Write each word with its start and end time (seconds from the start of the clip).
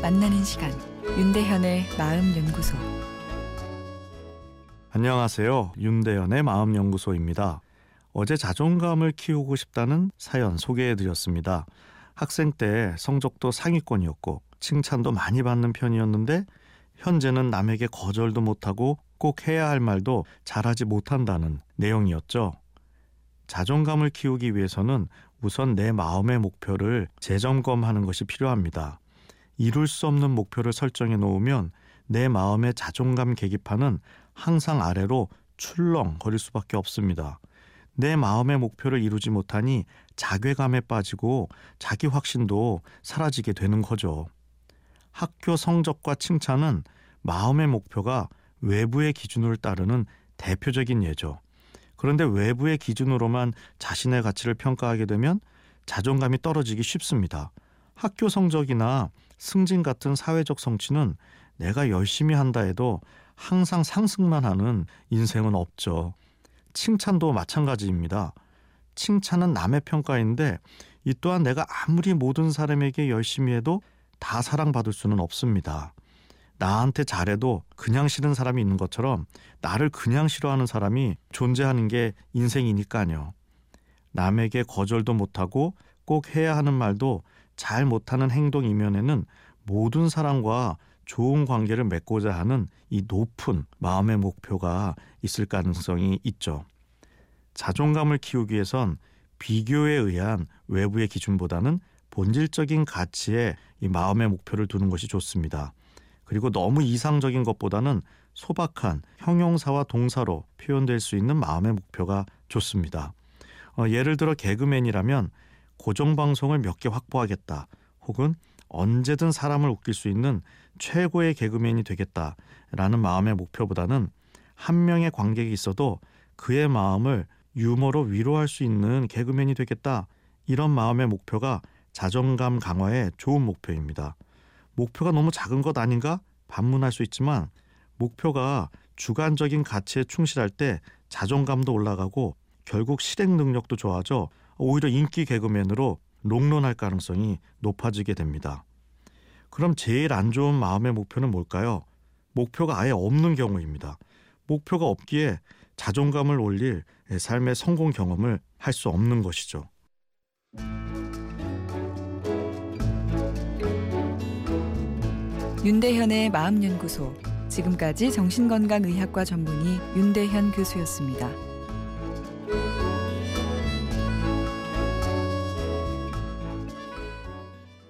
만나는 0.00 0.44
시간 0.44 0.70
윤대현의 1.18 1.86
마음 1.98 2.36
연구소 2.36 2.76
안녕하세요. 4.92 5.72
윤대현의 5.76 6.44
마음 6.44 6.76
연구소입니다. 6.76 7.60
어제 8.12 8.36
자존감을 8.36 9.12
키우고 9.12 9.56
싶다는 9.56 10.12
사연 10.18 10.56
소개해 10.56 10.94
드렸습니다. 10.94 11.66
학생 12.14 12.52
때 12.52 12.94
성적도 12.96 13.50
상위권이었고 13.50 14.40
칭찬도 14.60 15.10
많이 15.10 15.42
받는 15.42 15.72
편이었는데 15.72 16.46
현재는 16.96 17.50
남에게 17.50 17.88
거절도 17.88 18.40
못하고 18.40 18.98
꼭 19.18 19.48
해야 19.48 19.68
할 19.68 19.80
말도 19.80 20.24
잘하지 20.44 20.84
못한다는 20.84 21.60
내용이었죠. 21.76 22.52
자존감을 23.48 24.10
키우기 24.10 24.54
위해서는 24.54 25.08
우선 25.42 25.74
내 25.74 25.90
마음의 25.90 26.38
목표를 26.38 27.08
재점검하는 27.20 28.06
것이 28.06 28.24
필요합니다. 28.24 29.00
이룰 29.58 29.86
수 29.88 30.06
없는 30.06 30.30
목표를 30.30 30.72
설정해 30.72 31.16
놓으면 31.16 31.72
내 32.06 32.28
마음의 32.28 32.74
자존감 32.74 33.34
계기판은 33.34 33.98
항상 34.32 34.82
아래로 34.82 35.28
출렁거릴 35.56 36.38
수밖에 36.38 36.76
없습니다. 36.76 37.40
내 37.94 38.14
마음의 38.14 38.58
목표를 38.58 39.02
이루지 39.02 39.30
못하니 39.30 39.84
자괴감에 40.14 40.82
빠지고 40.82 41.48
자기 41.80 42.06
확신도 42.06 42.80
사라지게 43.02 43.52
되는 43.52 43.82
거죠. 43.82 44.26
학교 45.10 45.56
성적과 45.56 46.14
칭찬은 46.14 46.84
마음의 47.22 47.66
목표가 47.66 48.28
외부의 48.60 49.12
기준을 49.12 49.56
따르는 49.56 50.06
대표적인 50.36 51.02
예죠. 51.02 51.40
그런데 51.96 52.22
외부의 52.22 52.78
기준으로만 52.78 53.52
자신의 53.80 54.22
가치를 54.22 54.54
평가하게 54.54 55.06
되면 55.06 55.40
자존감이 55.86 56.40
떨어지기 56.40 56.84
쉽습니다. 56.84 57.50
학교 57.96 58.28
성적이나 58.28 59.10
승진 59.38 59.82
같은 59.82 60.14
사회적 60.14 60.60
성취는 60.60 61.16
내가 61.56 61.88
열심히 61.90 62.34
한다 62.34 62.60
해도 62.60 63.00
항상 63.34 63.82
상승만 63.82 64.44
하는 64.44 64.86
인생은 65.10 65.54
없죠. 65.54 66.14
칭찬도 66.72 67.32
마찬가지입니다. 67.32 68.32
칭찬은 68.94 69.52
남의 69.52 69.82
평가인데 69.84 70.58
이 71.04 71.14
또한 71.20 71.42
내가 71.42 71.66
아무리 71.68 72.14
모든 72.14 72.50
사람에게 72.50 73.08
열심히 73.08 73.54
해도 73.54 73.80
다 74.18 74.42
사랑받을 74.42 74.92
수는 74.92 75.20
없습니다. 75.20 75.94
나한테 76.58 77.04
잘해도 77.04 77.62
그냥 77.76 78.08
싫은 78.08 78.34
사람이 78.34 78.60
있는 78.60 78.76
것처럼 78.76 79.26
나를 79.60 79.90
그냥 79.90 80.26
싫어하는 80.26 80.66
사람이 80.66 81.16
존재하는 81.30 81.86
게 81.86 82.12
인생이니까요. 82.32 83.32
남에게 84.10 84.64
거절도 84.64 85.14
못하고 85.14 85.74
꼭 86.04 86.34
해야 86.34 86.56
하는 86.56 86.74
말도 86.74 87.22
잘 87.58 87.84
못하는 87.84 88.30
행동 88.30 88.64
이면에는 88.64 89.26
모든 89.64 90.08
사람과 90.08 90.78
좋은 91.04 91.44
관계를 91.44 91.84
맺고자 91.84 92.30
하는 92.32 92.68
이 92.88 93.02
높은 93.06 93.66
마음의 93.78 94.16
목표가 94.16 94.94
있을 95.20 95.44
가능성이 95.44 96.20
있죠. 96.22 96.64
자존감을 97.52 98.18
키우기 98.18 98.54
위해선 98.54 98.96
비교에 99.38 99.92
의한 99.92 100.46
외부의 100.68 101.08
기준보다는 101.08 101.80
본질적인 102.10 102.84
가치에 102.84 103.56
이 103.80 103.88
마음의 103.88 104.28
목표를 104.28 104.66
두는 104.66 104.88
것이 104.88 105.08
좋습니다. 105.08 105.72
그리고 106.24 106.50
너무 106.50 106.82
이상적인 106.82 107.42
것보다는 107.42 108.02
소박한 108.34 109.02
형용사와 109.18 109.84
동사로 109.84 110.44
표현될 110.58 111.00
수 111.00 111.16
있는 111.16 111.36
마음의 111.36 111.72
목표가 111.72 112.24
좋습니다. 112.48 113.12
어, 113.76 113.88
예를 113.88 114.16
들어 114.16 114.34
개그맨이라면 114.34 115.30
고정 115.78 116.16
방송을 116.16 116.58
몇 116.58 116.78
개 116.78 116.88
확보하겠다. 116.88 117.66
혹은 118.06 118.34
언제든 118.68 119.32
사람을 119.32 119.70
웃길 119.70 119.94
수 119.94 120.08
있는 120.08 120.42
최고의 120.78 121.34
개그맨이 121.34 121.82
되겠다라는 121.84 122.98
마음의 123.00 123.34
목표보다는 123.34 124.08
한 124.54 124.84
명의 124.84 125.10
관객이 125.10 125.52
있어도 125.52 126.00
그의 126.36 126.68
마음을 126.68 127.26
유머로 127.56 128.02
위로할 128.02 128.46
수 128.48 128.62
있는 128.64 129.06
개그맨이 129.08 129.54
되겠다. 129.54 130.06
이런 130.46 130.70
마음의 130.70 131.06
목표가 131.06 131.60
자존감 131.92 132.58
강화에 132.58 133.10
좋은 133.16 133.42
목표입니다. 133.42 134.14
목표가 134.74 135.10
너무 135.12 135.30
작은 135.32 135.62
것 135.62 135.76
아닌가 135.78 136.20
반문할 136.46 136.92
수 136.92 137.02
있지만 137.02 137.50
목표가 137.96 138.70
주관적인 138.96 139.64
가치에 139.64 140.04
충실할 140.04 140.50
때 140.50 140.80
자존감도 141.08 141.72
올라가고 141.72 142.36
결국 142.68 143.00
실행 143.00 143.38
능력도 143.38 143.76
좋아져 143.76 144.28
오히려 144.58 144.90
인기 144.90 145.24
개그맨으로 145.24 145.98
롱런할 146.20 146.74
가능성이 146.74 147.38
높아지게 147.60 148.12
됩니다. 148.12 148.64
그럼 149.48 149.74
제일 149.74 150.12
안 150.12 150.30
좋은 150.32 150.54
마음의 150.54 150.92
목표는 150.92 151.30
뭘까요? 151.30 151.84
목표가 152.32 152.78
아예 152.78 152.90
없는 152.90 153.36
경우입니다. 153.36 153.96
목표가 154.46 154.84
없기에 154.84 155.38
자존감을 155.76 156.38
올릴 156.38 156.82
삶의 157.18 157.54
성공 157.54 157.90
경험을 157.90 158.38
할 158.58 158.74
수 158.74 158.90
없는 158.90 159.22
것이죠. 159.22 159.64
윤대현의 165.64 166.30
마음연구소 166.30 167.14
지금까지 167.48 168.12
정신건강의학과 168.12 169.24
전문의 169.24 169.78
윤대현 169.96 170.52
교수였습니다. 170.52 171.47